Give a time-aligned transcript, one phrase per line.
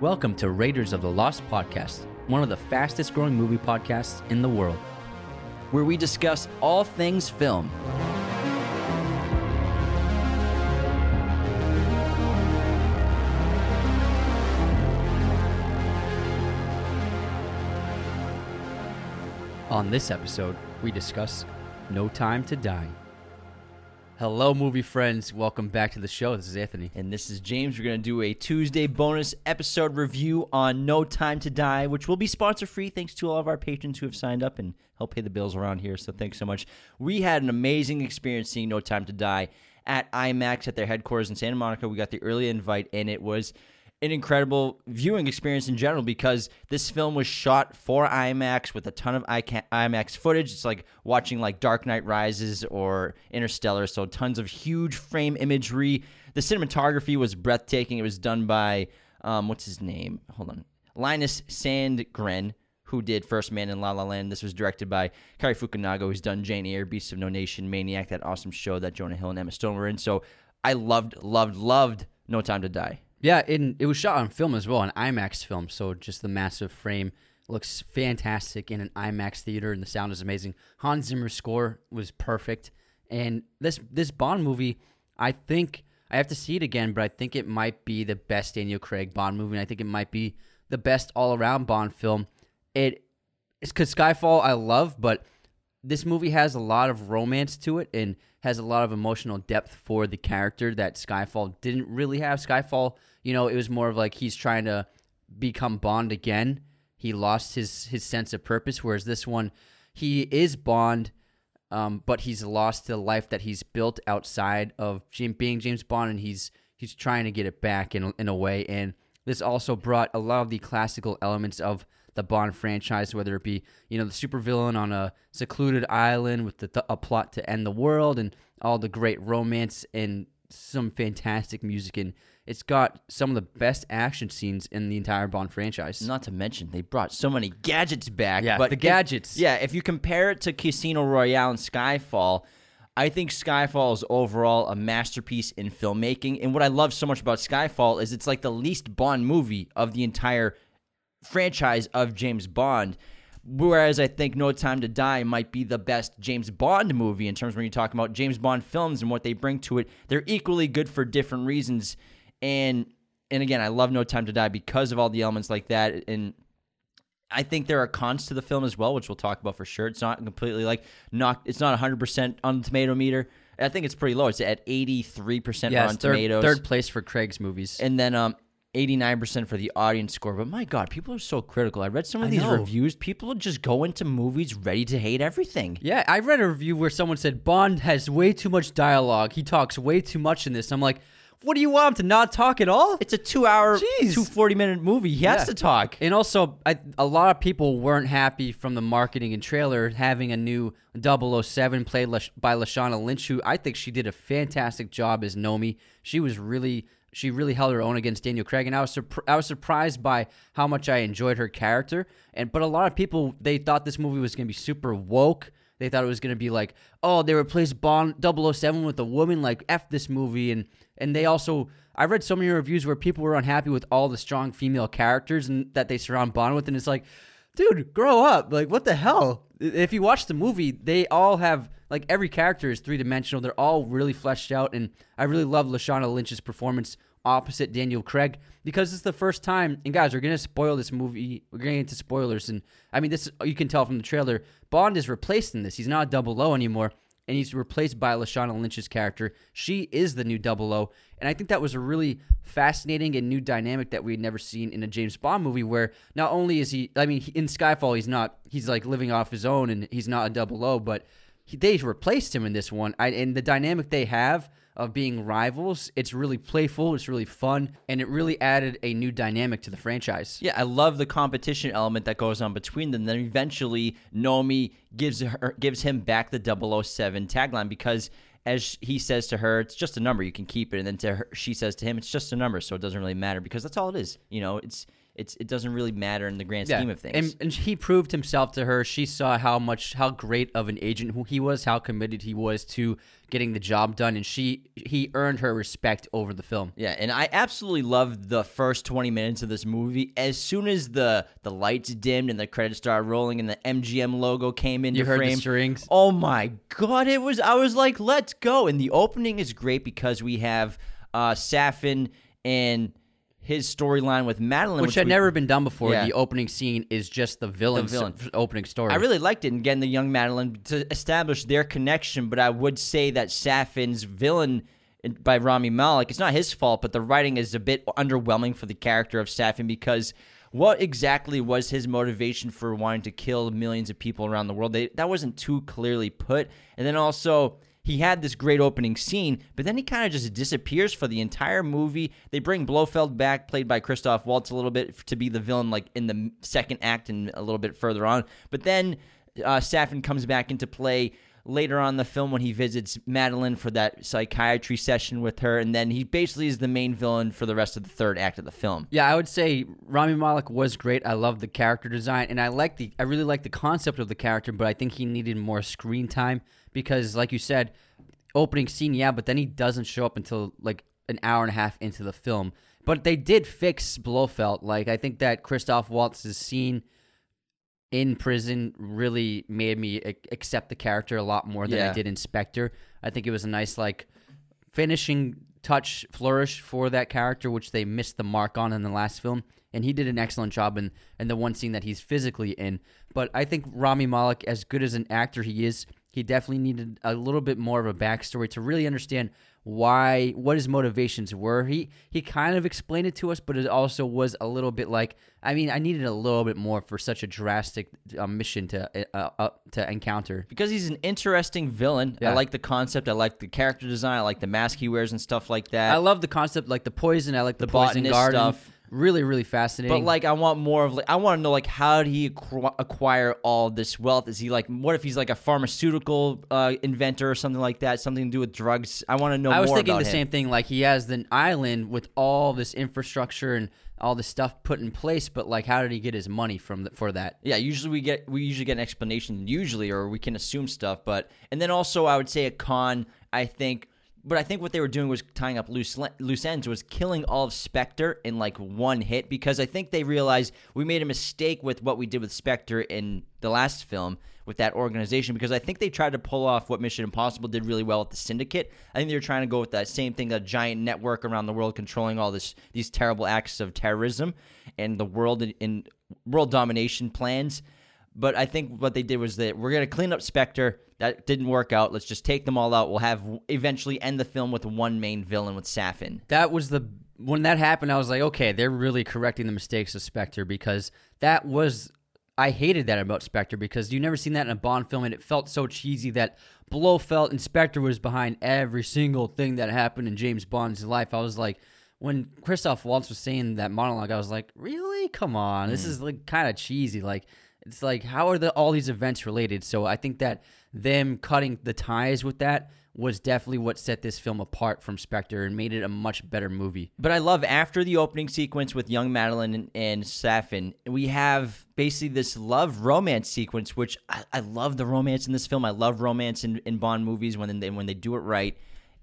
[0.00, 4.42] Welcome to Raiders of the Lost podcast, one of the fastest growing movie podcasts in
[4.42, 4.78] the world.
[5.72, 7.68] where we discuss all things film.
[19.68, 21.44] On this episode, we discuss
[21.90, 22.86] No Time to Die.
[24.18, 25.32] Hello, movie friends.
[25.32, 26.34] Welcome back to the show.
[26.34, 26.90] This is Anthony.
[26.96, 27.78] And this is James.
[27.78, 32.08] We're going to do a Tuesday bonus episode review on No Time to Die, which
[32.08, 34.74] will be sponsor free thanks to all of our patrons who have signed up and
[34.96, 35.96] help pay the bills around here.
[35.96, 36.66] So thanks so much.
[36.98, 39.46] We had an amazing experience seeing No Time to Die
[39.86, 41.88] at IMAX at their headquarters in Santa Monica.
[41.88, 43.54] We got the early invite, and it was
[44.00, 48.92] an incredible viewing experience in general because this film was shot for IMAX with a
[48.92, 50.52] ton of IMAX footage.
[50.52, 56.04] It's like watching like Dark Knight Rises or Interstellar, so tons of huge frame imagery.
[56.34, 57.98] The cinematography was breathtaking.
[57.98, 58.88] It was done by
[59.22, 60.20] um, what's his name?
[60.32, 64.30] Hold on, Linus Sandgren, who did First Man in La La Land.
[64.30, 68.08] This was directed by Cary Fukunaga, who's done Jane Eyre, Beasts of No Nation, Maniac,
[68.08, 69.98] that awesome show that Jonah Hill and Emma Stone were in.
[69.98, 70.22] So
[70.62, 73.00] I loved, loved, loved No Time to Die.
[73.20, 75.68] Yeah, and it was shot on film as well, an IMAX film.
[75.68, 77.12] So just the massive frame
[77.48, 80.54] looks fantastic in an IMAX theater, and the sound is amazing.
[80.78, 82.70] Hans Zimmer's score was perfect,
[83.10, 84.78] and this this Bond movie,
[85.18, 88.16] I think I have to see it again, but I think it might be the
[88.16, 89.56] best Daniel Craig Bond movie.
[89.56, 90.36] And I think it might be
[90.68, 92.26] the best all around Bond film.
[92.74, 93.04] It
[93.60, 95.24] it's because Skyfall I love, but
[95.82, 99.38] this movie has a lot of romance to it and has a lot of emotional
[99.38, 102.38] depth for the character that Skyfall didn't really have.
[102.38, 104.86] Skyfall, you know, it was more of like he's trying to
[105.38, 106.60] become Bond again.
[106.96, 109.52] He lost his his sense of purpose, whereas this one,
[109.92, 111.12] he is Bond,
[111.70, 115.02] um, but he's lost the life that he's built outside of
[115.38, 118.64] being James Bond, and he's he's trying to get it back in in a way.
[118.66, 118.94] And
[119.26, 121.86] this also brought a lot of the classical elements of
[122.18, 126.58] the Bond franchise, whether it be you know the supervillain on a secluded island with
[126.58, 131.62] the, a plot to end the world, and all the great romance and some fantastic
[131.62, 132.12] music, and
[132.44, 136.02] it's got some of the best action scenes in the entire Bond franchise.
[136.02, 138.42] Not to mention, they brought so many gadgets back.
[138.42, 139.36] Yeah, but the if- gadgets.
[139.38, 142.44] yeah, if you compare it to Casino Royale and Skyfall,
[142.96, 146.40] I think Skyfall is overall a masterpiece in filmmaking.
[146.42, 149.68] And what I love so much about Skyfall is it's like the least Bond movie
[149.76, 150.56] of the entire
[151.28, 152.96] franchise of James Bond.
[153.44, 157.34] Whereas I think No Time to Die might be the best James Bond movie in
[157.34, 159.88] terms when you're talking about James Bond films and what they bring to it.
[160.08, 161.96] They're equally good for different reasons.
[162.42, 162.86] And
[163.30, 166.04] and again, I love No Time to Die because of all the elements like that.
[166.08, 166.34] And
[167.30, 169.64] I think there are cons to the film as well, which we'll talk about for
[169.64, 169.86] sure.
[169.86, 171.42] It's not completely like not.
[171.44, 173.28] It's not 100 percent on the tomato meter.
[173.58, 174.28] I think it's pretty low.
[174.28, 177.80] It's at 83 percent yeah, on it's third, tomatoes, third place for Craig's movies.
[177.80, 178.36] and then um
[178.74, 180.34] 89 percent for the audience score.
[180.34, 181.82] But my God, people are so critical.
[181.82, 182.52] I read some of I these know.
[182.52, 182.94] reviews.
[182.96, 185.78] People just go into movies ready to hate everything.
[185.80, 189.32] Yeah, I read a review where someone said Bond has way too much dialogue.
[189.32, 190.70] He talks way too much in this.
[190.70, 191.00] I'm like,
[191.44, 192.98] what do you want him to not talk at all?
[193.00, 194.12] It's a two-hour, Jeez.
[194.12, 195.14] two 40-minute movie.
[195.14, 195.44] He has Yeah.
[195.44, 195.96] to talk.
[196.00, 200.32] And also, I, a lot of people weren't happy from the marketing and trailer having
[200.32, 205.22] a new 007 played by Lashana Lynch, who I think she did a fantastic job
[205.22, 205.76] as Nomi.
[206.02, 206.86] She was really,
[207.18, 208.96] she really held her own against Daniel Craig, and I was
[209.26, 212.06] I was surprised by how much I enjoyed her character.
[212.32, 214.94] And but a lot of people they thought this movie was going to be super
[214.94, 215.50] woke.
[215.78, 219.04] They thought it was going to be like, oh, they replaced Bond 007 with a
[219.04, 220.50] woman, like F this movie.
[220.52, 224.08] And and they also, I read so many reviews where people were unhappy with all
[224.08, 226.68] the strong female characters and that they surround Bond with.
[226.68, 227.04] And it's like,
[227.56, 228.52] dude, grow up.
[228.52, 229.44] Like, what the hell?
[229.60, 233.40] If you watch the movie, they all have, like, every character is three dimensional.
[233.40, 234.74] They're all really fleshed out.
[234.74, 239.80] And I really love Lashana Lynch's performance opposite Daniel Craig because it's the first time.
[239.84, 241.44] And guys, we're gonna spoil this movie.
[241.50, 242.62] We're getting into spoilers, and
[242.92, 244.42] I mean, this you can tell from the trailer.
[244.70, 245.76] Bond is replaced in this.
[245.76, 246.92] He's not a double O anymore,
[247.26, 249.34] and he's replaced by Lashana Lynch's character.
[249.52, 253.28] She is the new double O, and I think that was a really fascinating and
[253.28, 255.62] new dynamic that we had never seen in a James Bond movie.
[255.62, 259.30] Where not only is he, I mean, in Skyfall, he's not, he's like living off
[259.30, 261.06] his own, and he's not a double O, but
[261.56, 262.94] they replaced him in this one.
[262.98, 267.76] I, and the dynamic they have of being rivals, it's really playful, it's really fun,
[267.88, 270.38] and it really added a new dynamic to the franchise.
[270.40, 273.04] Yeah, I love the competition element that goes on between them.
[273.04, 278.10] Then eventually, Nomi gives her gives him back the 007 tagline because,
[278.46, 280.22] as he says to her, it's just a number.
[280.22, 282.36] You can keep it, and then to her, she says to him, "It's just a
[282.36, 284.86] number, so it doesn't really matter because that's all it is." You know, it's
[285.18, 287.16] it's it doesn't really matter in the grand scheme of things.
[287.34, 288.84] And, and he proved himself to her.
[288.84, 292.34] She saw how much, how great of an agent who he was, how committed he
[292.34, 292.96] was to
[293.30, 296.72] getting the job done, and she he earned her respect over the film.
[296.76, 300.12] Yeah, and I absolutely loved the first 20 minutes of this movie.
[300.16, 304.18] As soon as the the lights dimmed and the credits started rolling and the MGM
[304.18, 305.86] logo came into You heard frame, the strings.
[305.90, 308.66] oh my god, it was I was like, let's go.
[308.66, 310.78] And the opening is great because we have
[311.12, 312.08] uh Safin
[312.44, 312.92] and
[313.48, 315.92] his storyline with Madeline which had we- never been done before.
[315.92, 316.04] Yeah.
[316.04, 318.14] The opening scene is just the villain's villain.
[318.34, 318.92] opening story.
[318.92, 322.50] I really liked it and getting the young Madeline to establish their connection, but I
[322.50, 324.64] would say that Safin's villain
[325.22, 328.66] by Rami Malek, it's not his fault, but the writing is a bit underwhelming for
[328.66, 330.12] the character of Safin because
[330.50, 334.74] what exactly was his motivation for wanting to kill millions of people around the world?
[334.74, 336.50] They, that wasn't too clearly put.
[336.76, 337.56] And then also,
[337.88, 341.22] he had this great opening scene, but then he kind of just disappears for the
[341.22, 342.12] entire movie.
[342.30, 345.70] They bring Blofeld back, played by Christoph Waltz, a little bit to be the villain,
[345.70, 348.24] like in the second act and a little bit further on.
[348.50, 348.98] But then
[349.42, 351.12] uh, Safin comes back into play
[351.46, 355.74] later on the film when he visits Madeline for that psychiatry session with her, and
[355.74, 358.44] then he basically is the main villain for the rest of the third act of
[358.44, 358.86] the film.
[358.90, 361.06] Yeah, I would say Rami Malek was great.
[361.06, 364.08] I love the character design, and I like the I really like the concept of
[364.08, 366.42] the character, but I think he needed more screen time
[366.72, 367.72] because, like you said,
[368.34, 371.54] opening scene, yeah, but then he doesn't show up until like an hour and a
[371.54, 372.52] half into the film.
[372.84, 374.62] But they did fix Blofeld.
[374.62, 376.82] Like I think that Christoph Waltz's scene
[377.90, 382.06] in prison really made me ac- accept the character a lot more than I did
[382.06, 382.72] in Spectre.
[383.02, 384.06] I think it was a nice like
[384.72, 389.20] finishing touch flourish for that character, which they missed the mark on in the last
[389.20, 389.44] film.
[389.72, 392.80] And he did an excellent job in, in the one scene that he's physically in.
[393.12, 396.98] But I think Rami Malek, as good as an actor he is, he definitely needed
[397.04, 399.30] a little bit more of a backstory to really understand
[399.64, 401.64] why what his motivations were.
[401.64, 404.88] He he kind of explained it to us, but it also was a little bit
[404.88, 408.66] like I mean I needed a little bit more for such a drastic uh, mission
[408.68, 410.46] to uh, uh, to encounter.
[410.48, 412.16] Because he's an interesting villain.
[412.22, 413.08] I like the concept.
[413.08, 414.16] I like the character design.
[414.18, 415.92] I like the mask he wears and stuff like that.
[415.92, 417.34] I love the concept, like the poison.
[417.34, 418.70] I like the, The poison garden stuff.
[418.90, 419.96] Really, really fascinating.
[419.96, 422.30] But like, I want more of like, I want to know like, how did he
[422.30, 424.28] acqu- acquire all this wealth?
[424.28, 428.00] Is he like, what if he's like a pharmaceutical uh, inventor or something like that?
[428.00, 429.04] Something to do with drugs?
[429.08, 429.50] I want to know.
[429.50, 430.10] I was more thinking the him.
[430.10, 430.50] same thing.
[430.50, 433.70] Like he has an island with all this infrastructure and
[434.00, 436.84] all this stuff put in place, but like, how did he get his money from
[436.84, 437.38] the, for that?
[437.42, 441.04] Yeah, usually we get we usually get an explanation, usually, or we can assume stuff.
[441.04, 443.06] But and then also, I would say a con.
[443.32, 443.88] I think,
[444.24, 447.24] but I think what they were doing was tying up loose loose ends, was killing
[447.24, 451.06] all of Spectre in like one hit because I think they realized we made a
[451.06, 455.52] mistake with what we did with Spectre in the last film with that organization because
[455.52, 458.16] I think they tried to pull off what Mission Impossible did really well with the
[458.16, 458.72] Syndicate.
[458.94, 461.46] I think they were trying to go with that same thing, a giant network around
[461.46, 464.34] the world controlling all this these terrible acts of terrorism
[464.78, 465.84] and the world in, in
[466.26, 467.62] world domination plans.
[468.14, 470.80] But I think what they did was that we're going to clean up Spectre.
[470.98, 471.92] That didn't work out.
[471.92, 472.90] Let's just take them all out.
[472.90, 476.20] We'll have eventually end the film with one main villain with Safin.
[476.28, 477.92] That was the when that happened.
[477.92, 480.90] I was like, okay, they're really correcting the mistakes of Spectre because
[481.20, 481.92] that was.
[482.36, 485.12] I hated that about Spectre because you never seen that in a Bond film, and
[485.12, 486.38] it felt so cheesy that
[486.70, 491.14] Blofeld and Spectre was behind every single thing that happened in James Bond's life.
[491.14, 491.58] I was like,
[491.98, 495.08] when Christoph Waltz was saying that monologue, I was like, really?
[495.08, 495.88] Come on, this mm.
[495.88, 497.00] is like kind of cheesy.
[497.00, 497.24] Like,
[497.68, 499.62] it's like how are the all these events related?
[499.62, 500.42] So I think that
[500.72, 505.44] them cutting the ties with that was definitely what set this film apart from Spectre
[505.44, 506.90] and made it a much better movie.
[506.98, 511.64] But I love after the opening sequence with young Madeline and, and Safin, we have
[511.76, 515.64] basically this love romance sequence, which I, I love the romance in this film.
[515.64, 518.58] I love romance in, in Bond movies when they when they do it right.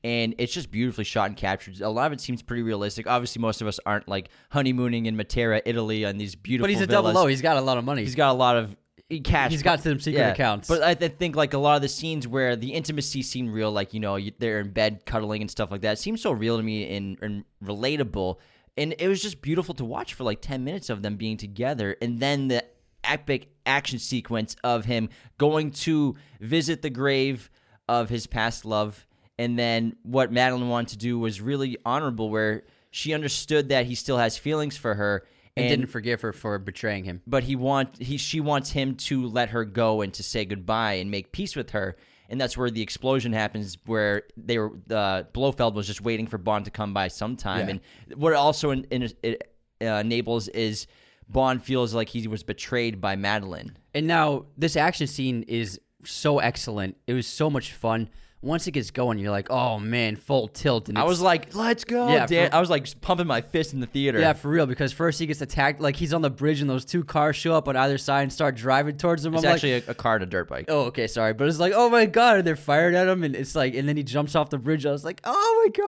[0.06, 1.82] And it's just beautifully shot and captured.
[1.82, 3.08] A lot of it seems pretty realistic.
[3.08, 6.66] Obviously, most of us aren't like honeymooning in Matera, Italy, on these beautiful.
[6.66, 7.16] But he's a villas.
[7.16, 7.28] double O.
[7.28, 8.04] He's got a lot of money.
[8.04, 8.78] He's got a lot of
[9.24, 9.50] cash.
[9.50, 10.68] He's got some secret accounts.
[10.68, 13.72] But I th- think like a lot of the scenes where the intimacy seemed real,
[13.72, 16.58] like you know you, they're in bed cuddling and stuff like that, seems so real
[16.58, 18.38] to me and, and relatable.
[18.78, 21.98] And it was just beautiful to watch for like ten minutes of them being together,
[22.00, 22.64] and then the
[23.04, 25.10] epic action sequence of him
[25.40, 27.50] going to visit the grave
[27.88, 29.05] of his past love.
[29.38, 33.96] And then what Madeline wanted to do was really honorable, where she understood that he
[33.96, 35.26] still has feelings for her
[35.58, 37.22] and didn't forgive her for betraying him.
[37.26, 40.94] but he want he she wants him to let her go and to say goodbye
[40.94, 41.96] and make peace with her
[42.28, 46.38] and that's where the explosion happens where they were uh, Blofeld was just waiting for
[46.38, 47.76] Bond to come by sometime Yeah.
[47.76, 49.50] and what also in, in, it
[49.82, 50.88] uh, enables is
[51.30, 56.40] Bond feels like he was betrayed by Madeline And now this action scene is so
[56.40, 56.98] excellent.
[57.08, 58.10] It was so much fun
[58.46, 60.88] once it gets going, you're like, oh man, full tilt.
[60.88, 62.08] And I was like, let's go.
[62.10, 62.50] Yeah, Dan.
[62.52, 64.20] for- I was like pumping my fist in the theater.
[64.20, 64.68] yeah, for real.
[64.68, 67.54] Because first he gets attacked, like he's on the bridge, and those two cars show
[67.56, 69.34] up on either side and start driving towards him.
[69.34, 70.66] It's I'm like, actually a, a car and a dirt bike.
[70.70, 73.36] Oh, okay, sorry, but it's like, oh my god, and they're fired at him, and
[73.36, 74.86] it's like, and then he jumps off the bridge.
[74.86, 75.88] I was like, oh my god.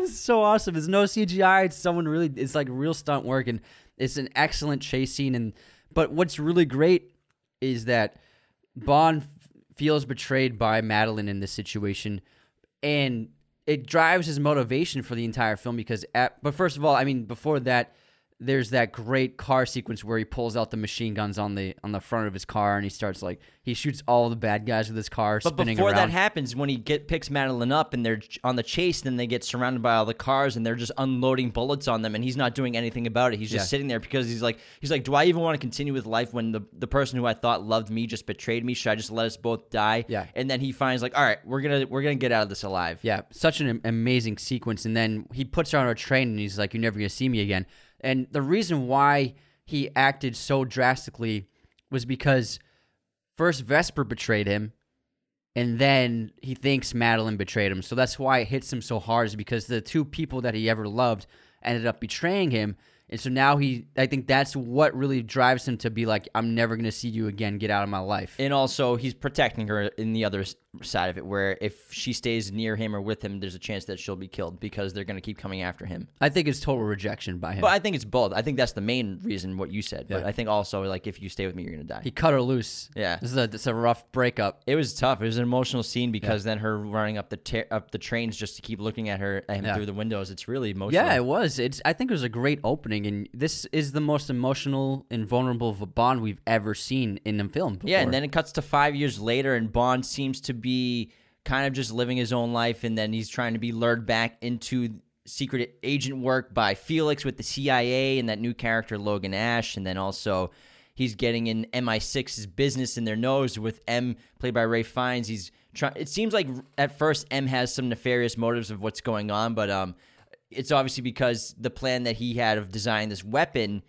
[0.00, 0.74] Is so awesome.
[0.74, 1.66] It's no CGI.
[1.66, 2.32] It's someone really.
[2.34, 3.60] It's like real stunt work, and
[3.98, 5.34] it's an excellent chase scene.
[5.34, 5.52] And
[5.92, 7.14] but what's really great
[7.60, 8.16] is that
[8.74, 9.26] Bond
[9.76, 12.20] feels betrayed by Madeline in this situation,
[12.82, 13.28] and
[13.66, 15.76] it drives his motivation for the entire film.
[15.76, 17.94] Because at but first of all, I mean, before that,
[18.46, 21.92] there's that great car sequence where he pulls out the machine guns on the on
[21.92, 24.88] the front of his car, and he starts like he shoots all the bad guys
[24.88, 26.08] with his car, But spinning before around.
[26.08, 29.28] that happens, when he get picks Madeline up and they're on the chase, then they
[29.28, 32.36] get surrounded by all the cars and they're just unloading bullets on them, and he's
[32.36, 33.38] not doing anything about it.
[33.38, 33.68] He's just Yeah.
[33.68, 36.34] sitting there because he's like, he's like, do I even want to continue with life
[36.34, 38.74] when the the person who I thought loved me just betrayed me?
[38.74, 40.04] Should I just let us both die?
[40.08, 40.26] Yeah.
[40.34, 42.64] And then he finds like, all right, we're gonna we're gonna get out of this
[42.64, 42.98] alive.
[43.02, 44.84] Yeah, such an amazing sequence.
[44.86, 47.14] And then he puts her on a train and he's like, You're never going to
[47.14, 47.66] see me again.
[48.02, 51.48] And the reason why he acted so drastically
[51.90, 52.58] was because
[53.36, 54.72] first Vesper betrayed him,
[55.54, 57.82] and then he thinks Madeline betrayed him.
[57.82, 60.68] So that's why it hits him so hard, is because the two people that he
[60.68, 61.26] ever loved
[61.62, 62.76] ended up betraying him.
[63.12, 66.54] And so now he, I think that's what really drives him to be like, I'm
[66.54, 67.58] never going to see you again.
[67.58, 68.34] Get out of my life.
[68.40, 70.44] And also, he's protecting her in the other
[70.80, 73.84] side of it, where if she stays near him or with him, there's a chance
[73.84, 76.08] that she'll be killed because they're going to keep coming after him.
[76.22, 77.60] I think it's total rejection by him.
[77.60, 78.32] But I think it's both.
[78.32, 80.06] I think that's the main reason what you said.
[80.08, 82.00] But I think also like if you stay with me, you're gonna die.
[82.02, 82.88] he cut her loose.
[82.96, 83.16] Yeah.
[83.20, 84.62] This is a, this is a rough breakup.
[84.66, 85.20] It was tough.
[85.20, 88.38] It was an emotional scene because then her running up the ta- up the trains
[88.38, 89.74] just to keep looking at her at him Yeah.
[89.74, 90.30] through the windows.
[90.30, 91.04] It's really emotional.
[91.04, 91.58] Yeah, it was.
[91.58, 91.82] It's.
[91.84, 95.68] I think it was a great opening, and this is the most emotional and vulnerable
[95.68, 97.74] of a Bond we've ever seen in a film.
[97.74, 97.90] Before.
[97.90, 101.10] Yeah, and then it cuts to five years later, and Bond seems to be
[101.44, 104.36] kind of just living his own life, and then he's trying to be lured back
[104.40, 109.76] into secret agent work by Felix with the CIA and that new character Logan Ash,
[109.76, 110.50] and then also
[110.94, 115.28] he's getting in MI6's business in their nose with M, played by Ralph Fiennes.
[115.28, 115.94] He's trying.
[115.96, 119.70] It seems like at first M has some nefarious motives of what's going on, but
[119.70, 119.94] um,
[120.56, 123.82] it's obviously because the plan that he had of designing this weapon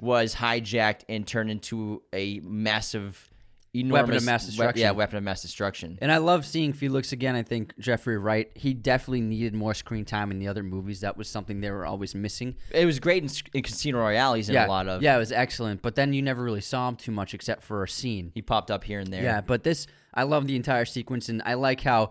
[0.00, 3.30] was hijacked and turned into a massive,
[3.72, 4.80] enormous weapon of mass destruction.
[4.80, 5.98] yeah, weapon of mass destruction.
[6.02, 7.36] And I love seeing Felix again.
[7.36, 8.50] I think Jeffrey Wright.
[8.54, 11.00] He definitely needed more screen time in the other movies.
[11.00, 12.56] That was something they were always missing.
[12.70, 14.34] It was great in, in Casino Royale.
[14.34, 15.02] He's in yeah, a lot of.
[15.02, 15.82] yeah, it was excellent.
[15.82, 18.32] But then you never really saw him too much except for a scene.
[18.34, 19.22] He popped up here and there.
[19.22, 22.10] Yeah, but this I love the entire sequence, and I like how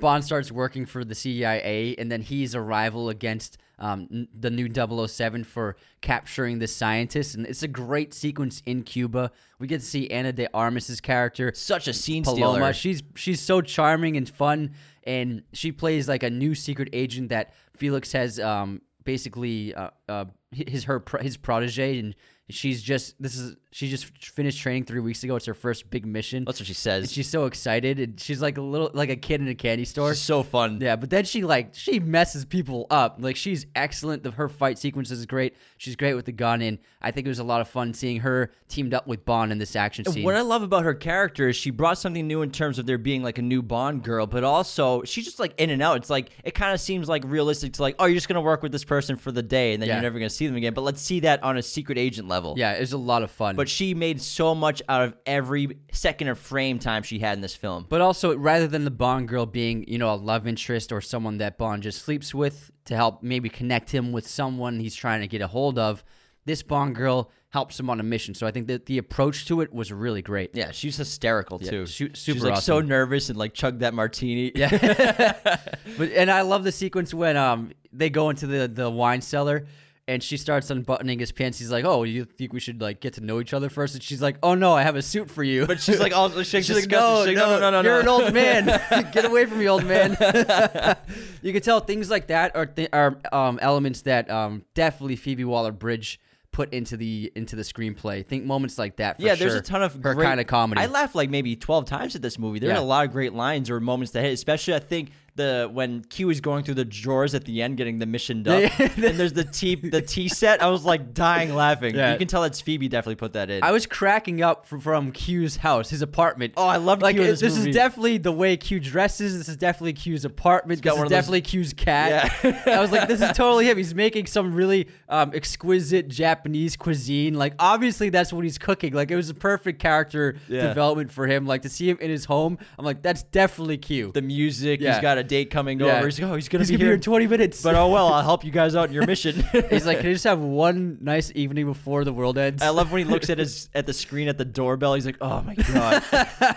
[0.00, 4.50] Bond starts working for the CIA, and then he's a rival against um, n- the
[4.50, 4.68] new
[5.06, 9.30] 007 for capturing the scientist, and it's a great sequence in Cuba.
[9.58, 12.52] We get to see Ana de Armas's character, Such a scene Paloma.
[12.56, 12.72] stealer.
[12.74, 17.54] She's she's so charming and fun, and she plays like a new secret agent that
[17.74, 22.14] Felix has um, basically uh, uh, his her his protege, and
[22.50, 25.36] she's just this is she just finished training three weeks ago.
[25.36, 26.44] It's her first big mission.
[26.44, 27.12] That's what she And says.
[27.12, 30.12] she's so excited, and she's like a little like a kid in a candy store.
[30.14, 30.78] She's so fun.
[30.80, 33.16] Yeah, but then she like she messes people up.
[33.20, 34.24] Like she's excellent.
[34.24, 35.54] The, her fight sequence is great.
[35.78, 38.20] She's great with the gun, and I think it was a lot of fun seeing
[38.20, 40.24] her teamed up with Bond in this action scene.
[40.24, 42.98] What I love about her character is she brought something new in terms of there
[42.98, 45.96] being like a new Bond girl, but also she's just like in and out.
[45.98, 48.62] It's like it kind of seems like realistic to like, oh, you're just gonna work
[48.64, 49.94] with this person for the day and then Yeah.
[49.94, 50.74] you're never gonna see them again.
[50.74, 52.54] But let's see that on a secret agent level.
[52.58, 53.56] yeah, it was a lot of fun.
[53.60, 57.42] But she made so much out of every second of frame time she had in
[57.42, 57.84] this film.
[57.90, 61.36] But also, rather than the Bond girl being, you know, a love interest or someone
[61.38, 65.28] that Bond just sleeps with to help maybe connect him with someone he's trying to
[65.28, 66.02] get a hold of,
[66.46, 68.32] this Bond girl helps him on a mission.
[68.34, 70.52] So I think that the approach to it was really great.
[70.54, 71.84] Yeah, she's hysterical too.
[71.84, 74.52] su- she's super like so nervous and like chugged that martini.
[74.54, 75.34] Yeah,
[75.98, 79.66] But and I love the sequence when um they go into the the wine cellar.
[80.10, 81.60] And she starts unbuttoning his pants.
[81.60, 83.94] He's like, "Oh, you think we should like get to know each other first?
[83.94, 86.28] And she's like, "Oh no, I have a suit for you." but she's like, oh,
[86.42, 88.18] she's, like, no, She's like, no, no, no, no, you're no.
[88.18, 88.66] an old man.
[89.12, 90.16] Get away from me, old man.
[91.42, 95.44] you can tell things like that are th- are um, elements that um, definitely Phoebe
[95.44, 96.18] Waller Bridge
[96.52, 98.26] put into the into the screenplay.
[98.26, 99.16] Think moments like that.
[99.16, 99.60] For yeah, there's sure.
[99.60, 100.80] a ton of her great, kind of comedy.
[100.80, 102.58] I laughed like maybe 12 times at this movie.
[102.58, 102.76] There Yeah.
[102.76, 106.02] are a lot of great lines or moments that hit, especially I think the when
[106.04, 108.64] Q is going through the drawers at the end getting the mission done.
[108.78, 110.62] and there's the tea the tea set.
[110.62, 111.94] I was like dying laughing.
[111.94, 112.12] Yeah.
[112.12, 113.62] You can tell that's Phoebe definitely put that in.
[113.62, 116.54] I was cracking up from, from Q's house, his apartment.
[116.56, 119.36] Oh, I loved like Q this this is definitely the way Q dresses.
[119.38, 120.82] This is definitely Q's apartment.
[120.82, 122.32] got This one is of those- definitely Q's cat.
[122.44, 122.62] Yeah.
[122.76, 123.76] I was like, this is totally him.
[123.76, 127.34] He's making some really um, exquisite Japanese cuisine.
[127.34, 128.92] Like obviously that's what he's cooking.
[128.92, 130.68] Like it was a perfect character Yeah.
[130.68, 131.46] development for him.
[131.46, 134.12] Like to see him in his home, I'm like, that's definitely Q.
[134.12, 134.92] the music, Yeah.
[134.94, 135.96] he's got a date coming Yeah.
[135.98, 136.06] over.
[136.06, 137.62] He's like, oh, he's gonna He's be gonna here in 20 minutes.
[137.62, 139.42] But oh well, I'll help you guys out in your mission.
[139.70, 142.62] he's like, can I just have one nice evening before the world ends?
[142.62, 144.94] I love when he looks at his at the screen at the doorbell.
[144.94, 146.02] He's like, "Oh my god,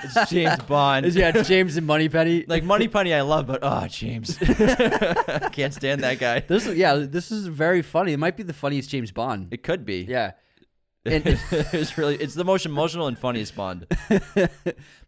[0.03, 2.45] it's James Bond." yeah, it's James and Moneypenny.
[2.47, 6.39] Like Moneypenny, I love, but oh, James, can't stand that guy.
[6.41, 8.13] this, is- yeah, this is very funny.
[8.13, 9.49] It might be the funniest James Bond.
[9.53, 10.01] It could be.
[10.09, 10.31] Yeah.
[11.05, 13.85] And, it's really it's the most emotional and funniest Bond.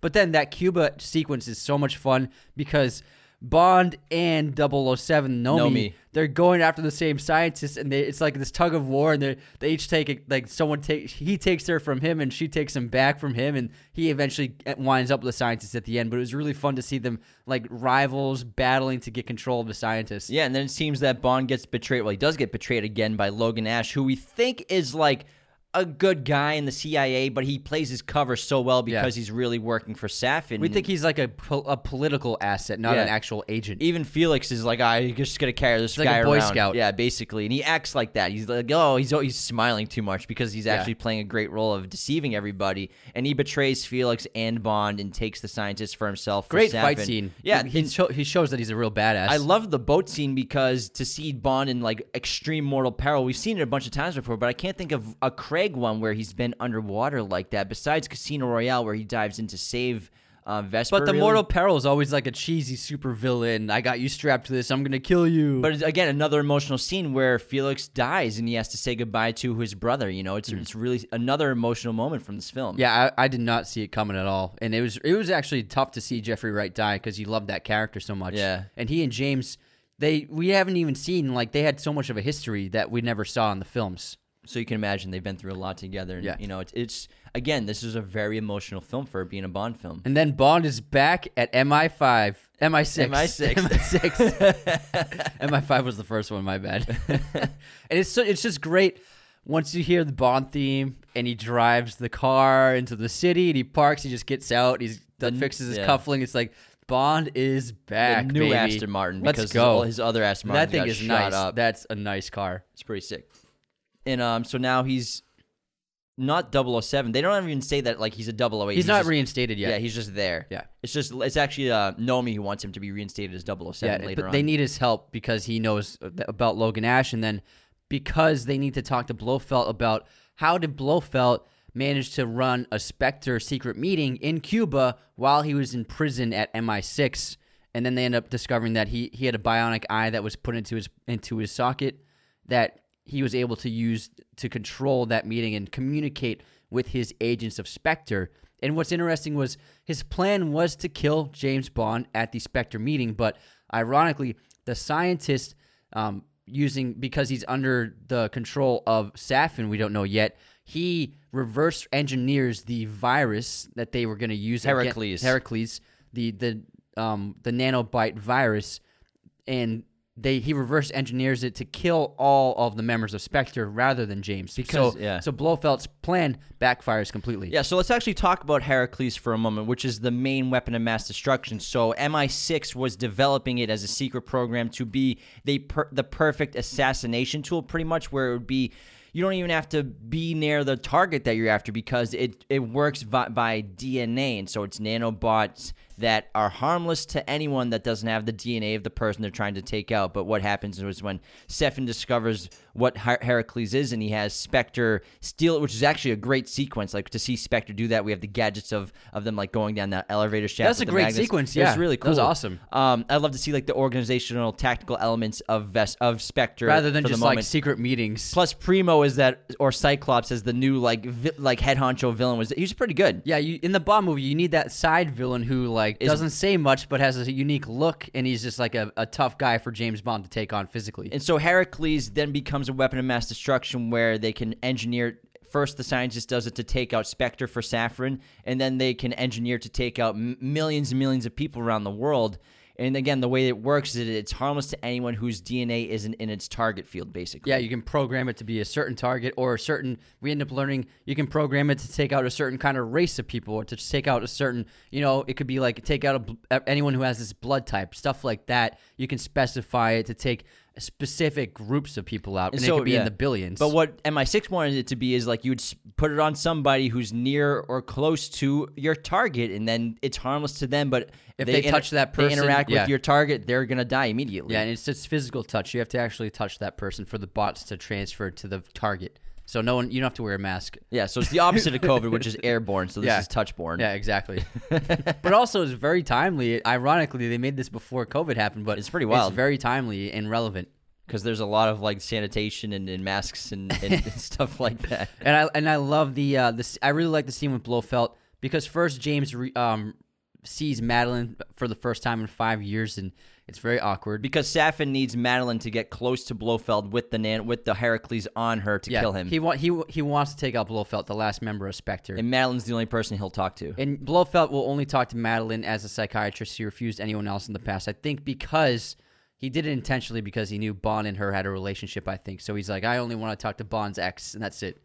[0.02, 3.02] but then that Cuba sequence is so much fun because
[3.42, 5.74] Bond and 007 know, Know me.
[5.74, 5.96] me.
[6.14, 9.22] They're going after the same scientist, and they, it's like this tug of war, and
[9.22, 10.30] they they each take it.
[10.30, 13.56] Like someone takes he takes her from him, and she takes him back from him,
[13.56, 16.10] and he eventually uh, winds up with the scientist at the end.
[16.10, 19.68] But it was really fun to see them like rivals battling to get control of
[19.68, 20.30] the scientist.
[20.30, 22.02] Yeah, and then it seems that Bond gets betrayed.
[22.04, 25.26] Well, he does get betrayed again by Logan Ash, who we think is like
[25.76, 29.30] a good guy in the CIA, but he plays his cover so well because he's
[29.30, 30.60] really working for Safin.
[30.60, 33.04] We think he's like a, pol- a political asset, not Yeah.
[33.04, 33.82] an actual agent.
[33.82, 36.48] even Felix is like, ah, I just gonna carry this like a guy Boy around.
[36.48, 36.76] Scout.
[36.76, 38.32] Yeah, basically, and he acts like that.
[38.32, 41.52] He's like, oh, he's oh, he's smiling too much because he's actually playing a great
[41.52, 46.08] role of deceiving everybody, and he betrays Felix and Bond and takes the scientist for
[46.08, 46.46] himself.
[46.48, 47.34] for Great fight scene.
[47.44, 49.28] Yeah, he, sho- he shows that he's a real badass.
[49.30, 53.36] I love the boat scene because to see Bond in like extreme mortal peril, we've
[53.36, 55.32] seen it a bunch of times before, but I can't think of a
[55.66, 57.70] Craig one where he's been underwater like that.
[57.70, 60.12] Besides Casino Royale, where he dives in to save
[60.46, 61.00] uh, Vesper.
[61.00, 61.22] But the really.
[61.22, 63.72] mortal peril is always like a cheesy super villain.
[63.72, 64.70] I got you strapped to this.
[64.70, 65.60] I'm gonna kill you.
[65.62, 69.32] But it's, again, another emotional scene where Felix dies and he has to say goodbye
[69.34, 70.08] to his brother.
[70.08, 72.78] You know, it's it's really another emotional moment from this film.
[72.78, 75.32] Yeah, I, I did not see it coming at all, and it was it was
[75.32, 78.36] actually tough to see Jeffrey Wright die because you loved that character so much.
[78.36, 78.66] Yeah.
[78.78, 79.58] and he and James,
[79.98, 83.02] they we haven't even seen like they had so much of a history that we
[83.02, 84.18] never saw in the films.
[84.46, 86.16] So you can imagine they've been through a lot together.
[86.18, 86.36] And, Yeah.
[86.40, 89.80] You know, it's, it's again, this is a very emotional film for being a Bond
[89.80, 90.02] film.
[90.06, 93.54] And then Bond is back at MI5, MI6, MI6.
[93.56, 95.40] MI6.
[95.42, 96.44] MI5 was the first one.
[96.44, 96.98] My bad.
[97.08, 97.50] and
[97.90, 99.00] it's so, it's just great
[99.46, 103.58] once you hear the Bond theme and he drives the car into the city and
[103.58, 104.04] he parks.
[104.04, 104.82] He just gets out.
[104.82, 105.86] He's done fixes his yeah.
[105.86, 106.22] cuffling.
[106.22, 106.54] It's like
[106.88, 108.28] Bond is back.
[108.28, 108.56] the new baby.
[108.56, 109.82] Aston Martin Let's go.
[109.82, 110.70] his, his other Aston Martin.
[110.70, 111.34] that thing is shot nice.
[111.34, 111.56] up.
[111.56, 112.64] That's a nice car.
[112.74, 113.30] It's pretty sick.
[114.06, 115.24] And um, so now he's
[116.18, 117.12] not 007.
[117.12, 118.76] They don't even say that like he's a 008.
[118.76, 119.72] He's, not just- reinstated yet.
[119.72, 120.48] Yeah, he's just there.
[120.50, 120.64] Yeah.
[120.82, 124.06] It's just it's actually uh, Nomi who wants him to be reinstated as 007 Yeah,
[124.06, 124.32] later but on.
[124.32, 127.42] they need his help because he knows about Logan Ash, and then
[127.90, 131.42] because they need to talk to Blofeld about how did Blofeld
[131.74, 136.54] manage to run a Spectre secret meeting in Cuba while he was in prison at
[136.54, 137.36] MI6,
[137.74, 140.36] and then they end up discovering that he he had a bionic eye that was
[140.38, 142.00] put into his into his socket
[142.48, 147.60] that he was able to use to control that meeting and communicate with his agents
[147.60, 148.32] of Spectre.
[148.62, 153.14] And what's interesting was his plan was to kill James Bond at the Spectre meeting,
[153.14, 153.38] but
[153.74, 155.56] ironically, the scientist
[155.94, 160.38] um, using because he's under the control of Safin, we don't know yet.
[160.64, 164.66] He reverse engineers the virus that they were going to use.
[164.66, 165.22] against- Heracles.
[165.22, 165.82] Heracles,
[166.14, 166.62] the the
[166.98, 168.80] um, the nanobot virus,
[169.48, 169.84] and
[170.18, 174.22] they he reverse engineers it to kill all of the members of Spectre rather than
[174.22, 174.56] James.
[174.56, 175.20] Because- so, yeah.
[175.20, 177.50] so Blofeld's plan backfires completely.
[177.50, 180.74] Yeah, so let's actually talk about Heracles for a moment, which is the main weapon
[180.74, 181.60] of mass destruction.
[181.60, 186.56] So MI6 was developing it as a secret program to be the per- the perfect
[186.56, 188.72] assassination tool, pretty much, where it would be.
[189.12, 192.60] You don't even have to be near the target that you're after because it, it
[192.60, 194.40] works by, by DNA.
[194.40, 198.84] And so it's nanobots that are harmless to anyone that doesn't have the DNA of
[198.84, 200.14] the person they're trying to take out.
[200.14, 205.02] But what happens is when Safin discovers what Her- Heracles is and he has Spectre
[205.22, 206.94] steal it, which is actually a great sequence.
[206.94, 209.76] Like to see Spectre do that, we have the gadgets of, of them like going
[209.76, 210.68] down that elevator shaft.
[210.68, 211.18] That's a great magnets.
[211.18, 211.80] sequence, Yeah, yeah.
[211.80, 212.10] really That cool.
[212.12, 212.60] was awesome.
[212.74, 216.92] Um, I'd love to see like the organizational tactical elements of Ves- of Spectre rather
[216.92, 218.34] than just like secret meetings.
[218.34, 222.38] Plus, Primo is that, or Cyclops as the new like vi- like head honcho villain
[222.38, 222.50] was.
[222.50, 223.22] He was pretty good.
[223.24, 226.10] yeah, you in the Bond movie, you need that side villain who like like Is-
[226.10, 229.38] doesn't say much, but has a unique look, and he's just like a, a tough
[229.38, 231.10] guy for James Bond to take on physically.
[231.12, 235.20] And so Heracles then becomes a weapon of mass destruction where they can engineer.
[235.52, 239.14] First, the scientist does it to take out Spectre for Saffron, and then they can
[239.14, 242.38] engineer to take out m- millions and millions of people around the world.
[242.78, 246.30] And again, the way it works is it's harmless to anyone whose DNA isn't in
[246.30, 247.52] its target field, basically.
[247.52, 249.98] Yeah, you can program it to be a certain target or a certain.
[250.22, 252.92] We end up learning you can program it to take out a certain kind of
[252.92, 254.66] race of people or to take out a certain.
[254.92, 257.96] You know, it could be like take out a, anyone who has this blood type,
[257.96, 258.80] stuff like that.
[258.98, 260.46] You can specify it to take
[260.80, 263.00] specific groups of people out, and, it could be yeah.
[263.00, 263.60] in the billions.
[263.60, 265.64] But what MI6 wanted it to be is like you would
[265.96, 270.60] put it on somebody who's near or close to your target, and then it's harmless
[270.60, 270.90] to them.
[270.90, 272.84] But If they touch that they person, interact yeah.
[272.84, 274.54] with your target, they're gonna die immediately.
[274.54, 275.74] Yeah, and it's just physical touch.
[275.74, 279.20] You have to actually touch that person for the bots to transfer to the target.
[279.48, 280.78] So no one, you don't have to wear a mask.
[280.90, 282.90] Yeah, so it's the opposite of COVID, which is airborne.
[282.90, 283.20] So this Yeah.
[283.20, 283.80] is touchborne.
[283.80, 284.44] Yeah, exactly.
[284.70, 286.66] but also, it's very timely.
[286.66, 289.32] Ironically, they made this before COVID happened, but It's pretty wild.
[289.34, 290.68] It's very timely and relevant.
[291.06, 294.80] because there's a lot of like sanitation and, and masks and, and, and stuff like
[294.90, 295.10] that.
[295.22, 296.80] And I and I love the uh, this.
[296.82, 299.94] I really like the scene with Blofeld because first James re, um
[300.44, 303.12] sees Madeline for the first time in five years, and
[303.48, 304.22] it's very awkward.
[304.22, 308.28] Because Safin needs Madeline to get close to Blofeld with the nan- with the Heracles
[308.36, 311.06] on her to yeah, kill him, He want he he wants to take out Blofeld,
[311.08, 312.16] the last member of Spectre.
[312.16, 313.74] and Madeline's the only person he'll talk to.
[313.78, 316.58] And Blofeld will only talk to Madeline as a psychiatrist.
[316.58, 317.88] He refused anyone else in the past.
[317.88, 318.96] I think because
[319.38, 322.08] he did it intentionally because he knew Bond and her had a relationship.
[322.08, 322.56] I think so.
[322.56, 324.82] He's like, I only want to talk to Bond's ex, and that's it.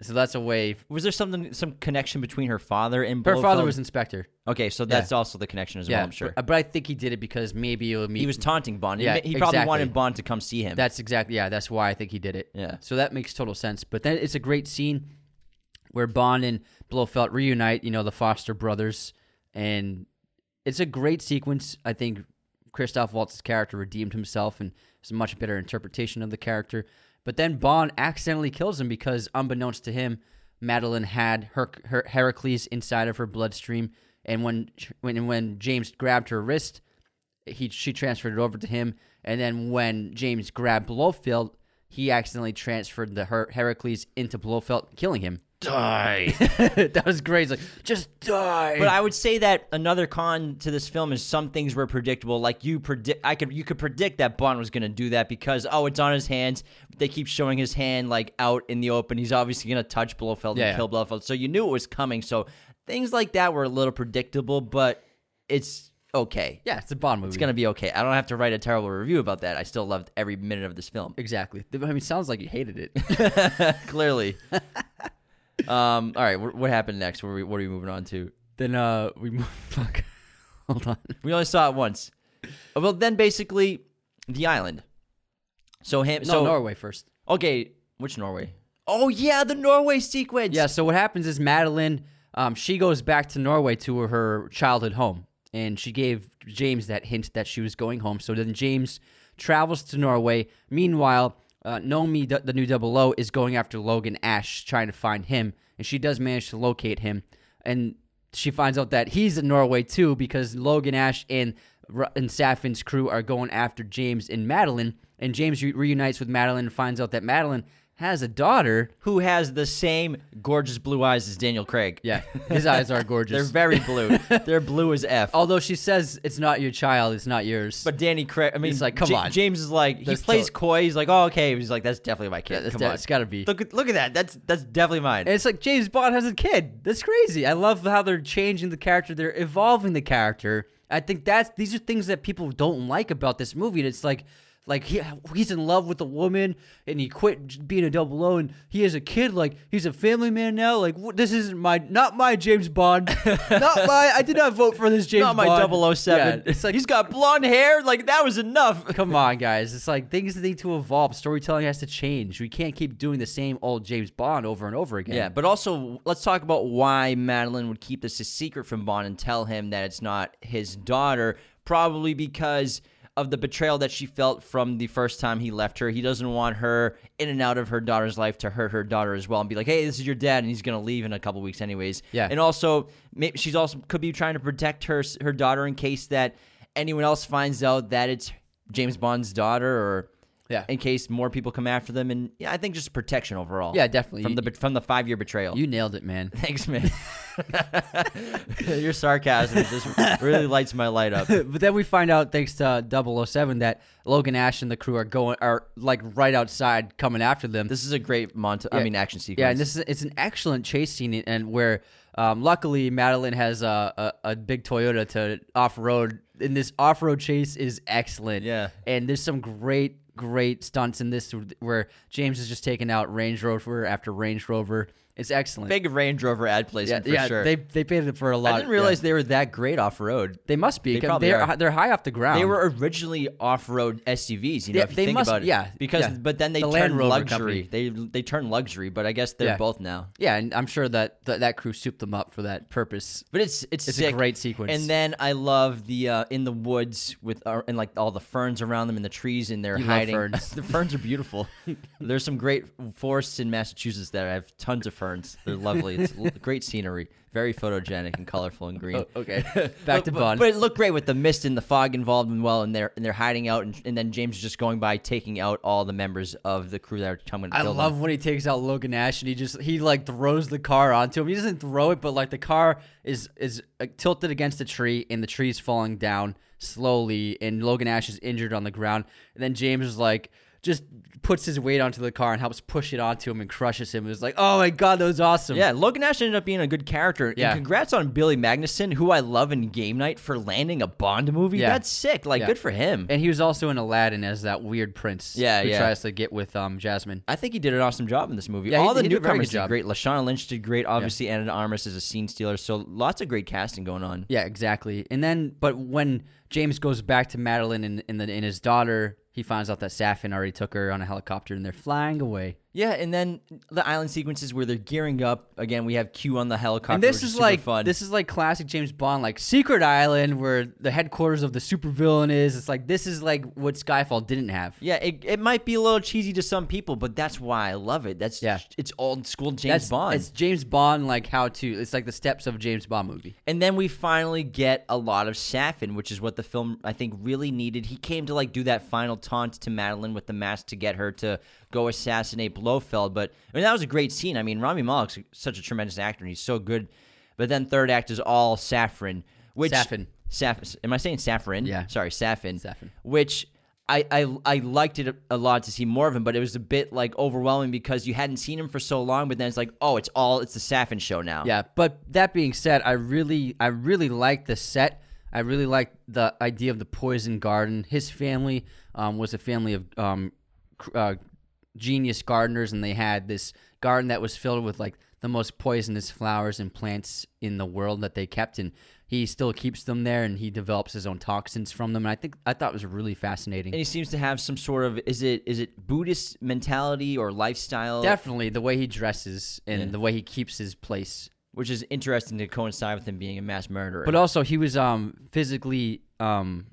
[0.00, 0.74] So that's a way.
[0.88, 3.42] Was there something some connection between her father and Her Blofeld?
[3.42, 4.26] father was in Spectre.
[4.48, 6.02] okay, so that's also the connection as well.
[6.02, 8.20] I'm sure but, but I think he did it because maybe it would meet.
[8.20, 9.00] he was taunting Bond.
[9.00, 9.68] He Yeah, he, probably exactly.
[9.68, 10.74] wanted Bond to come see him.
[10.74, 11.48] That's exactly yeah.
[11.48, 12.50] That's why I think he did it.
[12.54, 12.78] Yeah.
[12.80, 13.84] So that makes total sense.
[13.84, 15.10] But then it's a great scene
[15.92, 17.84] where Bond and Blofeld reunite.
[17.84, 19.12] You know the Foster brothers,
[19.54, 20.06] and
[20.64, 21.76] it's a great sequence.
[21.84, 22.24] I think
[22.72, 26.86] Christoph Waltz's character redeemed himself, and it's a much better interpretation of the character.
[27.24, 30.18] But then Bond accidentally kills him because, unbeknownst to him,
[30.60, 33.90] Madeline had her, her Heracles inside of her bloodstream,
[34.24, 36.80] and when when when James grabbed her wrist,
[37.46, 41.56] he she transferred it over to him, and then when James grabbed Blofeld,
[41.88, 45.40] he accidentally transferred the Her- Heracles into Blofeld, killing him.
[45.64, 46.34] Die.
[46.38, 47.42] that was great.
[47.42, 48.76] He's like, just die.
[48.78, 52.40] But I would say that another con to this film is some things were predictable.
[52.40, 55.28] Like you predict, I could you could predict that Bond was going to do that
[55.28, 56.64] because oh, it's on his hands.
[56.96, 59.18] They keep showing his hand like out in the open.
[59.18, 60.76] He's obviously going to touch Blofeld Yeah, and yeah.
[60.76, 61.24] kill Blofeld.
[61.24, 62.22] So you knew it was coming.
[62.22, 62.46] So
[62.86, 65.02] things like that were a little predictable, but
[65.48, 66.60] it's okay.
[66.64, 67.28] yeah, it's a Bond movie.
[67.28, 67.90] It's going to be okay.
[67.90, 69.56] I don't have to write a terrible review about that.
[69.56, 71.14] I still loved every minute of this film.
[71.16, 71.64] exactly.
[71.72, 73.76] I mean, it sounds like you hated it.
[73.88, 74.36] Clearly.
[75.68, 76.12] um.
[76.16, 76.36] All right.
[76.40, 77.22] What, what happened next?
[77.22, 78.30] What are, we, what are we moving on to?
[78.56, 79.46] then uh, we move.
[79.68, 80.04] Fuck.
[80.68, 80.96] Hold on.
[81.22, 82.10] We only saw it once.
[82.44, 83.80] Uh, Well, then basically,
[84.28, 84.82] the island.
[85.82, 86.22] So him.
[86.24, 87.10] No, so Norway first.
[87.28, 88.52] okay, which Norway?
[88.86, 90.54] Oh yeah, the Norway sequence.
[90.54, 90.66] Yeah.
[90.66, 95.26] So what happens is Madeline, um, she goes back to Norway to her childhood home,
[95.52, 98.20] and she gave James that hint that she was going home.
[98.20, 99.00] So then James
[99.36, 100.48] travels to Norway.
[100.70, 104.92] Meanwhile, uh, Nomi, the, the new Double O, is going after Logan Ash, trying to
[104.92, 107.22] find him, and she does manage to locate him,
[107.64, 107.94] and
[108.32, 111.54] she finds out that he's in Norway too because Logan Ash and
[112.16, 116.66] and Safin's crew are going after James and Madeline, and James re- reunites with Madeline
[116.66, 117.64] and finds out that Madeline
[117.96, 118.90] has a daughter.
[119.00, 122.00] Who has the same gorgeous blue eyes as Daniel Craig?
[122.02, 123.32] Yeah, his eyes are gorgeous.
[123.50, 124.18] They're very blue.
[124.44, 125.30] They're blue as f.
[125.32, 127.84] Although she says it's not your child, it's not yours.
[127.84, 129.30] But Danny Craig, I mean, It's like, come on.
[129.30, 130.82] James is like he plays tot- coy.
[130.82, 131.54] He's like, oh okay.
[131.56, 132.60] He's like, that's definitely my kid.
[132.64, 133.44] that's Come de- on, it's got to be.
[133.46, 134.12] look at look at that.
[134.14, 135.20] That's that's definitely mine.
[135.26, 136.82] And it's like James Bond has a kid.
[136.84, 137.46] That's crazy.
[137.46, 139.14] I love how they're changing the character.
[139.14, 140.66] They're evolving the character.
[140.90, 143.80] I think that's these are things that people don't like about this movie.
[143.80, 144.24] And it's like
[144.66, 145.02] like he,
[145.34, 148.82] he's in love with a woman and he quit being a double O and he
[148.82, 152.16] has a kid like he's a family man now like what, this isn't my not
[152.16, 153.06] my James Bond
[153.50, 156.18] not my I did not vote for this James Not my Bond 007.
[156.18, 157.82] Yeah, it's like he's got blonde hair.
[157.82, 158.84] Like that was enough.
[158.94, 159.74] Come on, guys.
[159.74, 161.14] It's like things need to evolve.
[161.14, 162.40] Storytelling has to change.
[162.40, 165.16] We can't keep doing the same old James Bond over and over again.
[165.16, 169.06] Yeah, but also let's talk about why Madeline would keep this a secret from Bond
[169.06, 171.36] and tell him that it's not his daughter.
[171.64, 172.82] Probably because
[173.16, 175.88] of the betrayal that she felt from the first time he left her.
[175.88, 179.14] He doesn't want her in and out of her daughter's life to hurt her daughter
[179.14, 181.12] as well and be like, "Hey, this is your dad," and he's gonna leave in
[181.12, 182.02] a couple weeks anyways.
[182.12, 182.26] Yeah.
[182.30, 186.06] and also maybe she's also could be trying to protect her her daughter in case
[186.08, 186.34] that
[186.74, 188.32] anyone else finds out that it's
[188.72, 190.10] James Bond's daughter or.
[190.48, 190.64] Yeah.
[190.68, 193.74] In case more people come after them, and yeah, I think just protection overall.
[193.74, 194.24] Yeah, definitely.
[194.24, 195.56] From the from the five year betrayal.
[195.56, 196.30] You nailed it, man.
[196.34, 196.90] Thanks, man.
[198.66, 201.28] Your sarcasm just really lights my light up.
[201.28, 202.84] but then we find out, thanks to
[203.26, 207.48] 007, that Logan Ash and the crew are going are like right outside coming after
[207.48, 207.66] them.
[207.68, 209.40] This is a great monta- I mean, action sequence.
[209.40, 211.82] Yeah, and this is it's an excellent chase scene, and where
[212.16, 217.02] um, luckily Madeline has a, a, a big Toyota to off road, and this off
[217.02, 218.44] road chase is excellent.
[218.44, 218.68] Yeah.
[218.86, 223.42] and there's some great great stunts in this where James is just taking out Range
[223.42, 224.88] Rover after Range Rover.
[225.16, 225.68] It's excellent.
[225.68, 227.44] big Range Rover ad yeah, placement for yeah, sure.
[227.44, 228.54] they they paid it for a lot.
[228.54, 229.02] I didn't realize yeah.
[229.02, 230.40] they were that great off road.
[230.46, 230.98] they must be.
[230.98, 231.56] They probably they're are.
[231.56, 232.40] they're high off the ground.
[232.40, 235.46] They were originally off-road SUVs, you know, Yeah, if you they think must- about it.
[235.46, 236.16] yeah, because yeah.
[236.20, 237.28] but then they The turned luxury.
[237.28, 237.62] company.
[237.70, 239.56] They they turned luxury, but I guess they're Yeah.
[239.56, 240.08] both now.
[240.18, 243.22] yeah, and I'm sure that that, that crew souped them up for that purpose.
[243.30, 244.72] But it's it's It's a great sequence.
[244.72, 248.18] And then I love the uh, in the woods with uh, and like all the
[248.20, 250.14] ferns around them and the trees and they're You hiding.
[250.16, 250.48] ferns.
[250.60, 251.46] the ferns are beautiful.
[252.00, 255.03] There's some great forests in Massachusetts that have tons of ferns.
[255.44, 255.96] They're lovely.
[255.96, 258.96] It's l- great scenery, very photogenic and colorful and green.
[258.96, 260.40] Oh, okay, back but, to but- Bond.
[260.40, 262.92] But it looked great with the mist and the fog involved and well, and they're
[262.96, 265.84] and they're hiding out, and, and then James is just going by taking out all
[265.84, 267.76] the members of the crew that are coming to I kill them.
[267.78, 270.92] love when he takes out Logan Ash and he just he like throws the car
[270.92, 271.28] onto him.
[271.28, 275.06] He doesn't throw it, but like the car is is uh, tilted against a tree
[275.10, 279.04] and the tree's falling down slowly and Logan Ash is injured on the ground.
[279.34, 280.30] And then James is like
[280.62, 280.82] just
[281.24, 284.06] puts his weight onto the car and helps push it onto him and crushes him.
[284.06, 285.56] It was like, oh my god, that was awesome.
[285.56, 287.34] Yeah, Logan Ash ended up being a good character.
[287.36, 287.50] Yeah.
[287.50, 291.32] And congrats on Billy Magnussen, who I love in Game Night for landing a Bond
[291.32, 291.58] movie.
[291.58, 291.70] Yeah.
[291.70, 292.26] That's sick.
[292.26, 292.46] Like, Yeah.
[292.46, 293.06] good for him.
[293.10, 295.34] And he was also in Aladdin as that weird prince.
[295.36, 295.78] Yeah, who yeah.
[295.78, 297.24] tries to get with um Jasmine.
[297.26, 298.70] I think he did an awesome job in this movie.
[298.70, 299.84] Yeah, he- All the he did a very newcomers good did great.
[299.86, 300.86] Lashana Lynch did great.
[300.86, 302.56] Obviously, Ana de Armas is a scene stealer.
[302.56, 304.26] So lots of great casting going on.
[304.28, 305.06] Yeah, exactly.
[305.10, 309.16] And then, but when James goes back to Madeline and, and, the, and his daughter,
[309.34, 312.56] he finds out that Safin already took her on a helicopter and they're flying away.
[312.76, 315.52] Yeah, and then the island sequences where they're gearing up.
[315.56, 316.94] Again, we have Q on the helicopter.
[316.94, 317.84] And this is like fun.
[317.84, 322.32] this is like classic James Bond, like Secret Island, where the headquarters of the supervillain
[322.32, 322.56] is.
[322.56, 324.76] It's like this is like what Skyfall didn't have.
[324.80, 327.74] Yeah, it, it might be a little cheesy to some people, but that's why I
[327.74, 328.18] love it.
[328.18, 328.58] That's Yeah.
[328.76, 330.16] it's old school James That's Bond.
[330.16, 331.66] It's James Bond, like how to.
[331.80, 333.36] It's like the steps of a James Bond movie.
[333.46, 336.92] And then we finally get a lot of Safin, which is what the film I
[336.92, 337.86] think really needed.
[337.86, 340.96] He came to like do that final taunt to Madeline with the mask to get
[340.96, 341.38] her to
[341.74, 343.12] go assassinate Blofeld.
[343.12, 344.36] But I mean that was a great scene.
[344.36, 346.88] I mean Rami Malek's such a tremendous actor and he's so good.
[347.36, 350.06] But then third act is all Saffron, which Safin.
[350.30, 351.66] Saf- am I saying Saffron?
[351.66, 351.86] Yeah.
[351.86, 352.60] Sorry, Safin.
[352.60, 352.90] Safin.
[353.02, 353.46] Which
[353.88, 356.56] I, I I liked it a, lot to see more of him, but it was
[356.56, 359.28] a bit like overwhelming because you hadn't seen him for so long.
[359.28, 361.44] But then it's like, oh, it's all it's the Safin show now.
[361.44, 365.02] Yeah, but that being said, I really, I really like the set.
[365.32, 367.84] I really liked the idea of the poison garden.
[367.86, 370.32] His family um, was a family of um,
[370.78, 371.14] cr- uh,
[371.76, 376.10] genius gardeners, and they had this garden that was filled with like the most poisonous
[376.10, 378.72] flowers and plants in the world that they kept, and
[379.06, 382.04] he still keeps them there, and he develops his own toxins from them.
[382.04, 383.72] And I think I thought it was really fascinating.
[383.72, 387.32] and he seems to have some sort of is it is it Buddhist mentality or
[387.32, 389.88] lifestyle, Definitely the way he dresses and Yeah.
[389.88, 391.30] the way he keeps his place.
[391.52, 394.76] which is interesting to coincide with him being a mass murderer, But also, he was
[394.76, 396.66] um, physically um,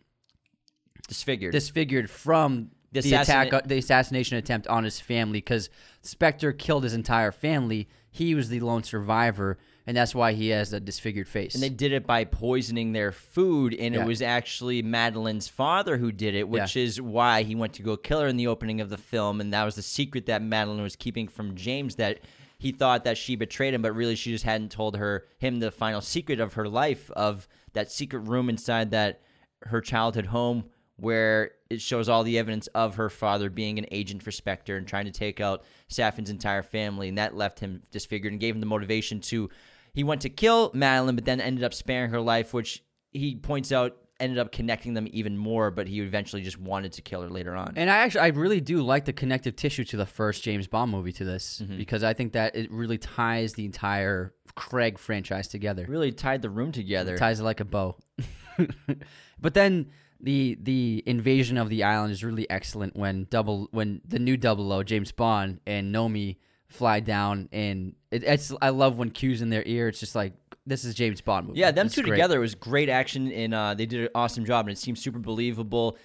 [1.08, 1.52] disfigured.
[1.52, 5.70] disfigured from The the, attack, uh, the assassination attempt on his family because
[6.02, 7.88] Spectre killed his entire family.
[8.10, 11.54] He was the lone survivor, and that's why he has a disfigured face.
[11.54, 14.02] and they did it by poisoning their food, and Yeah.
[14.02, 17.96] it was actually Madeline's father who did it, which is why he went to go
[17.96, 20.82] kill her in the opening of the film, and that was the secret that Madeline
[20.84, 22.20] was keeping from James that
[22.58, 25.72] he thought that she betrayed him, but really she just hadn't told her him the
[25.72, 29.22] final secret of her life of that secret room inside that
[29.64, 30.66] her childhood home
[31.02, 34.88] where it shows all the evidence of her father being an agent for Spectre and
[34.88, 38.62] trying to take out Safin's entire family, and that left him disfigured and gave him
[38.62, 39.50] the motivation to.
[39.94, 43.72] He went to kill Madeline, but then ended up sparing her life, which he points
[43.72, 45.72] out ended up connecting them even more.
[45.72, 47.74] But he eventually just wanted to kill her later on.
[47.76, 50.92] And I actually, I really do like the connective tissue to the first James Bond
[50.92, 51.78] movie to this Mm-hmm.
[51.78, 55.86] because I think that it really ties the entire Craig franchise together.
[55.90, 57.18] really tied the room together.
[57.18, 57.98] ties it like a bow.
[59.42, 59.88] but then
[60.22, 64.72] the the invasion of the island is really excellent when double when the new double
[64.72, 69.50] O James Bond and Nomi fly down and it, it's I love when Q's in
[69.50, 69.88] their ear.
[69.88, 70.34] It's just like
[70.66, 71.60] this is James Bond movie.
[71.60, 72.12] Yeah, them It's two great.
[72.12, 75.18] together was great action, and uh, they did an awesome job, and it seemed super
[75.20, 75.98] believable.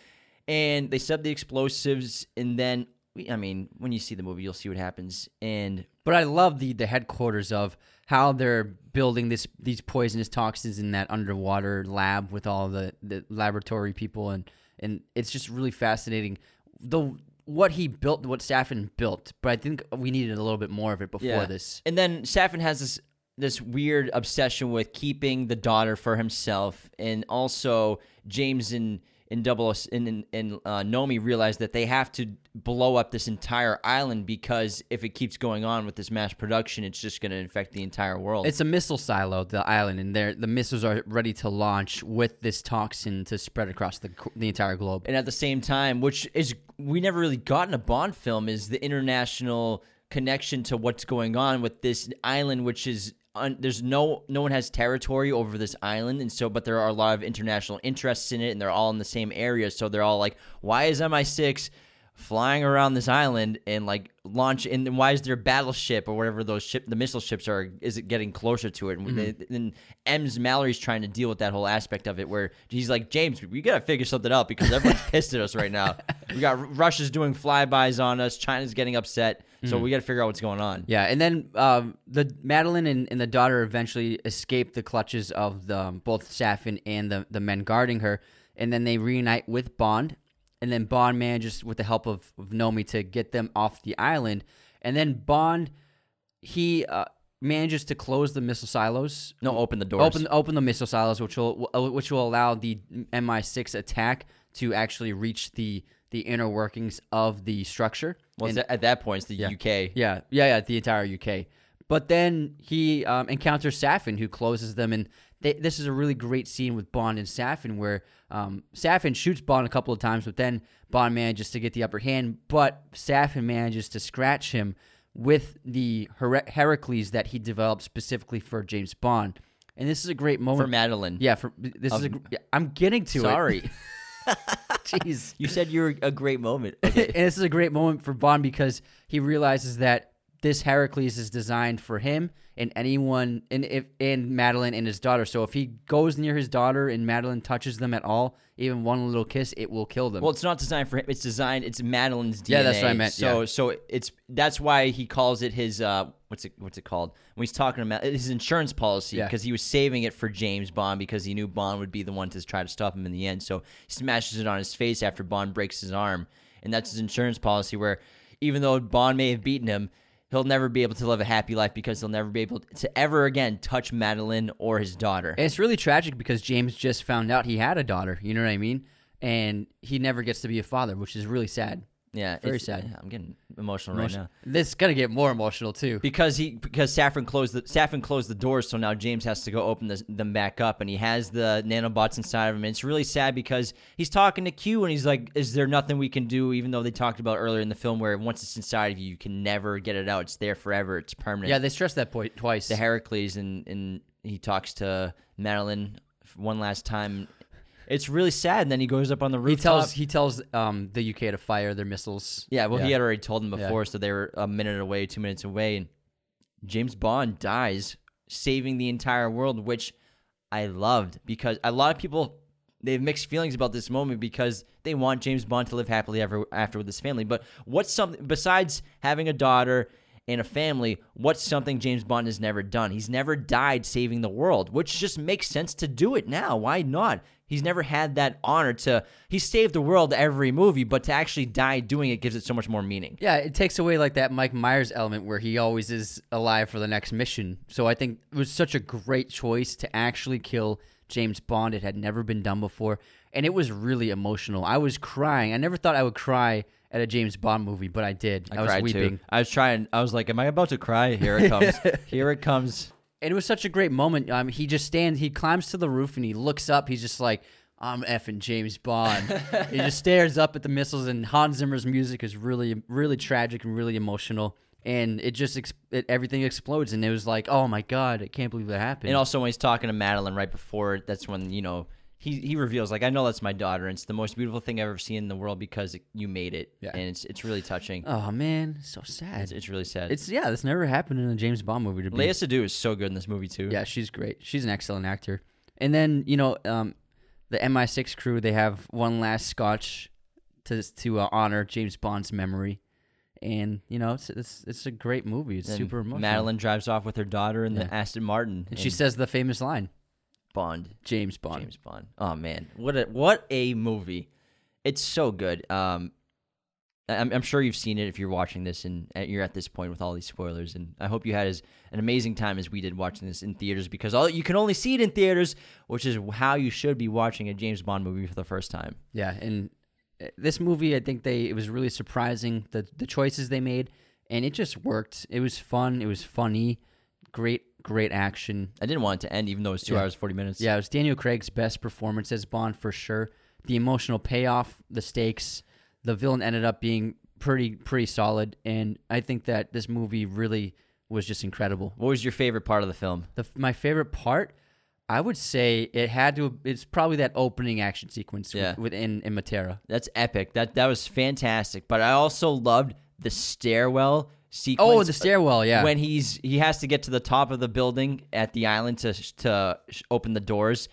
[0.49, 4.43] And they set the explosives, and then we- I mean, when you see the movie,
[4.43, 5.29] you'll see what happens.
[5.43, 10.79] And But I love the the headquarters of how they're building this these poisonous toxins
[10.79, 15.71] in that underwater lab with all the, the laboratory people and and it's just really
[15.71, 16.39] fascinating.
[16.81, 17.15] The
[17.45, 20.93] what he built, what Safin built, but I think we needed a little bit more
[20.93, 21.81] of it before this.
[21.87, 23.01] And then Safin has this
[23.39, 29.75] this weird obsession with keeping the daughter for himself, and also James and in double
[29.93, 34.83] in in uh, Nomi realize that they have to blow up this entire island because
[34.89, 37.83] if it keeps going on with this mass production, it's just going to infect the
[37.83, 38.47] entire world.
[38.47, 42.41] It's a missile silo, the island, and there the missiles are ready to launch with
[42.41, 45.05] this toxin to spread across the the entire globe.
[45.07, 48.49] and at the same time, which is we never really got in a Bond film,
[48.49, 53.83] is the international connection to what's going on with this island, which is un, there's
[53.83, 57.15] no no one has territory over this island, and so but there are a lot
[57.15, 60.19] of international interests in it, and they're all in the same area, so they're all
[60.19, 61.71] like, why is MI6
[62.17, 66.63] flying around this island and like launch and why is their battleship or whatever those
[66.63, 68.99] ship the missile ships are is it getting closer to it?
[68.99, 69.55] And Mm-hmm.
[69.55, 69.73] and
[70.07, 73.41] M's Mallory's trying to deal with that whole aspect of it where he's like James
[73.45, 75.97] we gotta figure something out because everyone's pissed at us right now.
[76.35, 78.37] We got Russia's doing flybys on us.
[78.37, 79.45] China's getting upset.
[79.65, 80.85] So we gotta figure out what's going on.
[80.87, 85.67] Yeah, and then um, the Madeline and, and the daughter eventually escape the clutches of
[85.67, 88.21] the um, both Safin and the the men guarding her,
[88.55, 90.15] and then they reunite with Bond,
[90.67, 93.97] and then Bond manages with the help of, of Nomi to get them off the
[93.99, 94.43] island,
[94.83, 95.71] and then Bond
[96.43, 97.05] he uh,
[97.41, 99.35] manages to close the missile silos.
[99.41, 102.81] no open the doors Open open the missile silos, which will which will allow the
[103.13, 108.17] MI6 attack to actually reach the the inner workings of the structure.
[108.39, 111.47] well And- at that point it's the UK yeah, yeah, yeah, the entire UK.
[111.89, 115.09] But then he um, encounters Safin, who closes them, and
[115.47, 119.41] they, this is a really great scene with Bond and Safin, where um, Safin shoots
[119.41, 122.39] Bond a couple of times, but then Bond manages to get the upper hand.
[122.49, 124.75] But Safin manages to scratch him
[125.15, 129.39] with the Her- Heracles that he developed specifically for James Bond,
[129.77, 132.11] and this is a great moment for Madeline Yeah, for this is a.
[132.31, 133.71] Yeah, I'm getting to sorry it.
[134.25, 134.37] Sorry.
[134.85, 135.35] Jeez.
[135.39, 138.43] you said you were a great moment and this is a great moment for Bond
[138.43, 140.11] because he realizes that
[140.43, 145.25] this Heracles is designed for him and anyone and if and Madeline and his daughter.
[145.25, 149.07] So if he goes near his daughter and Madeline touches them at all, even one
[149.07, 150.23] little kiss, it will kill them.
[150.23, 151.05] Well, it's not designed for him.
[151.09, 151.65] It's designed.
[151.65, 152.49] It's Madeline's DNA.
[152.49, 153.47] Yeah, that's what I meant, So, yeah.
[153.47, 157.43] so it's that's why he calls it his uh, what's it what's it called when
[157.43, 159.27] he's talking about his insurance policy Yeah.
[159.27, 162.13] because he was saving it for James Bond because he knew Bond would be the
[162.13, 163.43] one to try to stop him in the end.
[163.43, 166.27] So he smashes it on his face after Bond breaks his arm,
[166.63, 167.77] and that's his insurance policy.
[167.77, 168.01] Where
[168.41, 169.91] even though Bond may have beaten him.
[170.31, 172.99] He'll never be able to live a happy life because he'll never be able to
[172.99, 175.31] ever again touch Madeline or his daughter.
[175.31, 178.19] And it's really tragic because James just found out he had a daughter.
[178.23, 178.87] You know what I mean?
[179.23, 181.85] And he never gets to be a father, which is really sad.
[182.17, 182.97] Yeah, very sad.
[183.01, 184.29] I'm getting emotional right now.
[184.45, 185.99] This is gonna get more emotional too.
[186.01, 189.51] because he because Safin closed the Safin closed the doors, so now James has to
[189.51, 192.65] go open the, them back up, and he has the nanobots inside of him.
[192.65, 195.99] And it's really sad because he's talking to Q, and he's like, "Is there nothing
[195.99, 198.57] we can do?" Even though they talked about earlier in the film where once it's
[198.57, 200.23] inside of you, you can never get it out.
[200.23, 200.99] It's there forever.
[200.99, 201.51] It's permanent.
[201.51, 202.69] Yeah, they stressed that point twice.
[202.69, 205.99] the Heracles, and and he talks to Madeline
[206.35, 207.29] one last time.
[207.89, 208.63] It's really sad.
[208.63, 209.63] And then he goes up on the he rooftop.
[209.63, 212.47] tells he tells um, the UK to fire their missiles.
[212.51, 213.67] Yeah, well, he had already told them Yeah.
[213.67, 215.89] before, so they were a minute away, two minutes away, and
[216.65, 217.97] James Bond dies,
[218.29, 219.93] saving the entire world, which
[220.51, 222.37] I loved because a lot of people
[222.83, 226.21] they have mixed feelings about this moment because they want James Bond to live happily
[226.21, 227.25] ever after with his family.
[227.25, 229.89] But what's something besides having a daughter
[230.29, 230.99] and a family?
[231.15, 232.91] What's something James Bond has never done?
[232.93, 236.57] He's never died saving the world, which just makes sense to do it now.
[236.57, 237.23] Why not?
[237.47, 239.05] He's never had that honor to.
[239.29, 242.55] He saved the world every movie, but to actually die doing it gives it so
[242.55, 243.19] much more meaning.
[243.21, 246.81] Yeah, it takes away like that Mike Myers element where he always is alive for
[246.81, 247.59] the next mission.
[247.69, 251.75] So I think it was such a great choice to actually kill James Bond.
[251.75, 252.99] It had never been done before,
[253.33, 254.65] and it was really emotional.
[254.65, 255.53] I was crying.
[255.53, 258.49] I never thought I would cry at a James Bond movie, but I did.
[258.51, 259.19] I, was cried weeping.
[259.19, 259.25] Too.
[259.29, 259.87] I was trying.
[259.93, 261.77] I was like, "Am I about to cry?" Here it comes.
[262.07, 262.93] Here it comes.
[263.27, 264.31] And it was such a great moment.
[264.31, 266.89] Um, he just stands, he climbs to the roof and he looks up.
[266.89, 267.43] He's just like,
[267.77, 269.29] I'm effing James Bond.
[269.73, 273.65] he just stares up at the missiles, and Hans Zimmer's music is really, really tragic
[273.65, 274.57] and really emotional.
[274.85, 276.93] And it just, ex- it, everything explodes.
[276.93, 279.09] And it was like, oh my God, I can't believe that happened.
[279.09, 281.89] And also when he's talking to Madeline right before, that's when you know
[282.27, 283.87] he he reveals like, "I know that's my daughter.
[283.87, 286.27] and It's the most beautiful thing I've ever seen in the world because it, you
[286.29, 286.91] made it." Yeah.
[286.93, 288.05] And it's it's really touching.
[288.07, 289.43] oh man, so sad.
[289.43, 290.11] It's, it's really sad.
[290.11, 292.17] It's, yeah, this never happened in a James Bond movie to be.
[292.19, 293.69] Léa Seydoux is so good in this movie too.
[293.71, 294.39] Yeah, she's great.
[294.41, 295.43] She's an excellent actor.
[295.79, 296.95] And then you know, um,
[297.51, 300.11] the MI6 crew they have one last scotch
[300.65, 302.81] to to uh, honor James Bond's memory,
[303.43, 305.59] and you know, it's it's, it's a great movie.
[305.59, 306.21] It's And super emotional.
[306.21, 309.61] Madeline drives off with her daughter in the Aston Martin, and she says the famous
[309.61, 309.91] line,
[310.57, 310.89] Bond.
[311.05, 311.61] James Bond.
[311.61, 312.07] James Bond.
[312.17, 314.31] Oh man, what a what a movie!
[314.85, 315.71] It's so good.
[315.71, 316.13] Um,
[317.09, 319.69] I'm, I'm sure you've seen it if you're watching this and uh, you're at this
[319.69, 320.75] point with all these spoilers.
[320.75, 323.55] And I hope you had as an amazing time as we did watching this in
[323.55, 325.55] theaters because all you can only see it in theaters,
[325.87, 328.97] which is how you should be watching a James Bond movie for the first time.
[329.13, 329.71] Yeah, and
[330.23, 333.91] uh, this movie, I think they it was really surprising the the choices they made,
[334.31, 335.27] and it just worked.
[335.31, 336.03] It was fun.
[336.03, 336.81] It was funny.
[337.37, 338.71] Great, great action.
[338.81, 340.01] I didn't want it to end, even though it was two Yeah.
[340.01, 340.59] hours forty minutes.
[340.59, 343.29] Yeah, it was Daniel Craig's best performance as Bond for sure.
[343.67, 345.63] The emotional payoff, the stakes,
[346.03, 350.75] the villain ended up being pretty pretty solid, and I think that this movie really
[351.11, 351.93] was just incredible.
[351.99, 353.27] What was your favorite part of the film?
[353.35, 354.55] The my favorite part,
[355.11, 356.59] I would say it had to.
[356.65, 358.71] It's probably that opening action sequence Yeah.
[358.71, 359.81] with, within in Matera.
[359.89, 360.55] That's epic.
[360.55, 361.87] That that was fantastic.
[361.87, 364.91] But I also loved the stairwell sequence.
[364.91, 365.83] Oh, the uh, stairwell, yeah.
[365.83, 368.99] When he's he has to get to the top of the building at the island
[368.99, 369.79] to to
[370.11, 370.89] open the doors,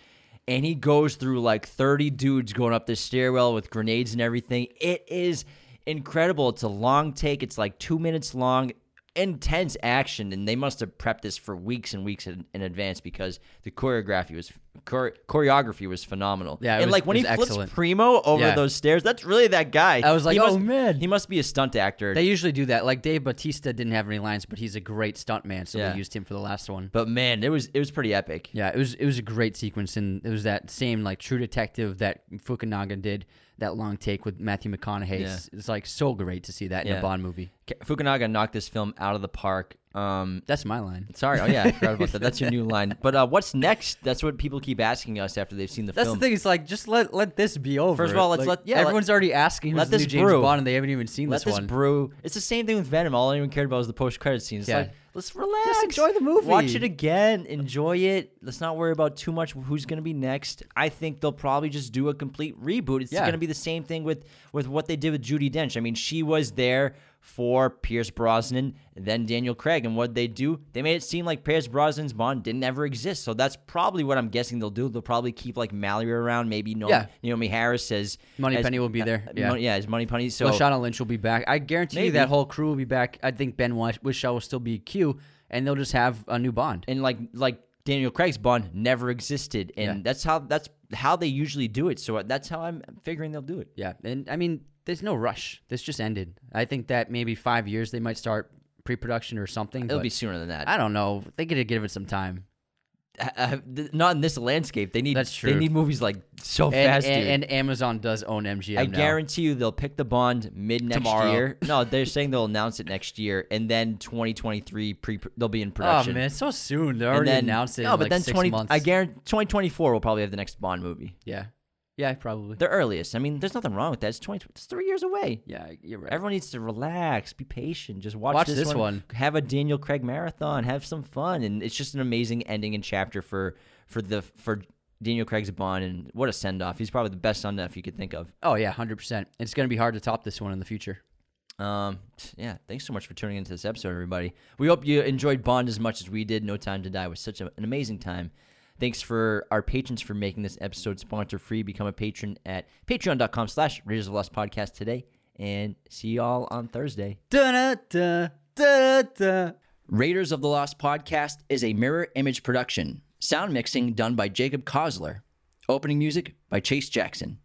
[0.46, 4.68] and he goes through like thirty dudes going up this stairwell with grenades and everything.
[4.80, 5.44] It is
[5.86, 6.48] incredible.
[6.50, 7.42] It's a long take.
[7.42, 8.72] It's like two minutes long.
[9.16, 13.00] Intense action, and they must have prepped this for weeks and weeks in, in advance
[13.00, 14.52] because the choreography was
[14.88, 16.58] chore- choreography was phenomenal.
[16.60, 17.72] Yeah, it and was- like when it he was flips excellent.
[17.72, 18.54] Primo over Yeah.
[18.54, 20.00] those stairs, that's really that guy.
[20.04, 21.00] I was like, He oh, must- man.
[21.00, 22.14] he must be a stunt actor.
[22.14, 22.84] They usually do that.
[22.84, 25.92] Like Dave Bautista didn't have any lines, but he's a great stuntman, so Yeah.
[25.92, 26.90] they used him for the last one.
[26.92, 28.50] but man, it was it was pretty epic.
[28.52, 31.38] Yeah, it was it was a great sequence, and it was that same like True
[31.38, 33.26] Detective that Fukunaga did
[33.58, 35.20] that long take with Matthew McConaughey.
[35.20, 36.98] It's, it's like so great to see that in Yeah.
[36.98, 37.52] a Bond movie.
[37.66, 39.76] K- Fukunaga knocked this film out of the park.
[39.94, 41.06] Um, That's my line.
[41.14, 42.18] sorry, oh yeah, I forgot about that.
[42.20, 42.96] That's your new line.
[43.00, 43.98] But uh, what's next?
[44.02, 45.96] That's what people keep asking us after they've seen the film.
[46.02, 46.18] That's film.
[46.18, 46.32] the thing.
[46.32, 47.96] It's like just let let this be over.
[48.02, 50.04] First of all, let's Like, let- yeah, let- everyone's already asking who's let the new
[50.04, 50.42] this James brew.
[50.42, 51.66] Bond, and they haven't even seen Let this, this one.
[51.66, 52.12] brew.
[52.24, 53.14] It's the same thing with Venom.
[53.14, 54.58] All anyone cared about was the post credit scene.
[54.60, 54.78] It's Yeah.
[54.78, 56.48] like let's relax, enjoy the movie.
[56.48, 58.32] watch it again, enjoy it.
[58.42, 60.64] Let's not worry about too much who's going to be next.
[60.74, 63.02] I think they'll probably just do a complete reboot.
[63.02, 63.20] It's Yeah.
[63.20, 65.76] going to be the same thing with with what they did with Judi Dench.
[65.76, 70.60] I mean, she was there for Pierce Brosnan, then Daniel Craig, and what they do,
[70.74, 73.24] they made it seem like Pierce Brosnan's Bond didn't ever exist.
[73.24, 74.90] So that's probably what I'm guessing they'll do.
[74.90, 77.06] They'll probably keep like Mallory around, maybe no, Yeah.
[77.24, 79.48] Naomie Harris says Moneypenny will be there, uh, yeah.
[79.48, 80.28] Mon- yeah, as Moneypenny.
[80.28, 81.44] So Lashana Lynch will be back.
[81.48, 82.18] I guarantee you Maybe.
[82.18, 83.18] that whole crew will be back.
[83.22, 85.18] I think Ben Wish- Whishaw will still be Q,
[85.50, 86.84] and they'll just have a new Bond.
[86.88, 90.02] and like like Daniel Craig's Bond never existed, and Yeah.
[90.04, 91.98] that's how that's how they usually do it.
[91.98, 93.68] So that's how I'm figuring they'll do it.
[93.76, 95.62] Yeah, and I mean, there's no rush.
[95.68, 96.38] This just ended.
[96.52, 98.50] I think that maybe five years they might start
[98.84, 99.84] pre-production or something.
[99.84, 100.68] It'll be sooner than that.
[100.68, 101.24] I don't know.
[101.36, 102.44] They could give it some time.
[103.36, 103.58] Uh,
[103.92, 104.92] not in this landscape.
[104.92, 105.52] They need That's true.
[105.52, 107.06] They need movies like so And, fast.
[107.06, 107.30] and, dude.
[107.30, 108.76] and Amazon does own MGM.
[108.76, 108.96] I now.
[108.96, 111.30] guarantee you they'll pick the Bond mid next Tomorrow.
[111.30, 111.58] year.
[111.64, 115.70] No, they're saying they'll announce it next year, and then 2023 pre they'll be in
[115.70, 116.12] production.
[116.16, 116.98] Oh man, so soon.
[116.98, 117.84] They and already then, announced it.
[117.84, 118.50] No, but like then six 20.
[118.50, 118.72] months.
[118.72, 121.14] I guarantee 2024 will probably have the next Bond movie.
[121.24, 121.44] Yeah,
[121.96, 122.56] yeah, probably.
[122.56, 123.14] The earliest.
[123.14, 124.08] I mean, there's nothing wrong with that.
[124.08, 124.46] It's 20.
[124.50, 125.42] It's three years away.
[125.46, 126.12] Yeah, you're right.
[126.12, 129.04] Everyone needs to relax, be patient, just watch, Watch this, this one, one.
[129.12, 132.82] Have a Daniel Craig marathon, have some fun, and it's just an amazing ending and
[132.82, 134.62] chapter for for the for
[135.02, 136.78] Daniel Craig's Bond, and what a send off!
[136.78, 138.32] He's probably the best send off you could think of.
[138.42, 139.28] oh yeah, hundred percent.
[139.38, 140.98] It's gonna be hard to top this one in the future.
[141.58, 142.00] Um,
[142.36, 144.34] yeah, thanks so much for tuning into this episode, everybody.
[144.58, 146.42] We hope you enjoyed Bond as much as we did.
[146.42, 148.32] No Time to Die was such a, an amazing time.
[148.80, 151.62] Thanks for our patrons for making this episode sponsor free.
[151.62, 155.06] Become a patron at patreon.com slash Raiders of the Lost Podcast today.
[155.36, 157.18] And see y'all on Thursday.
[157.30, 159.52] Da-da-da, da-da-da.
[159.88, 163.02] Raiders of the Lost podcast is a mirror image production.
[163.18, 165.20] Sound mixing done by Jacob Kosler.
[165.68, 167.38] Opening music by Chase Jackson.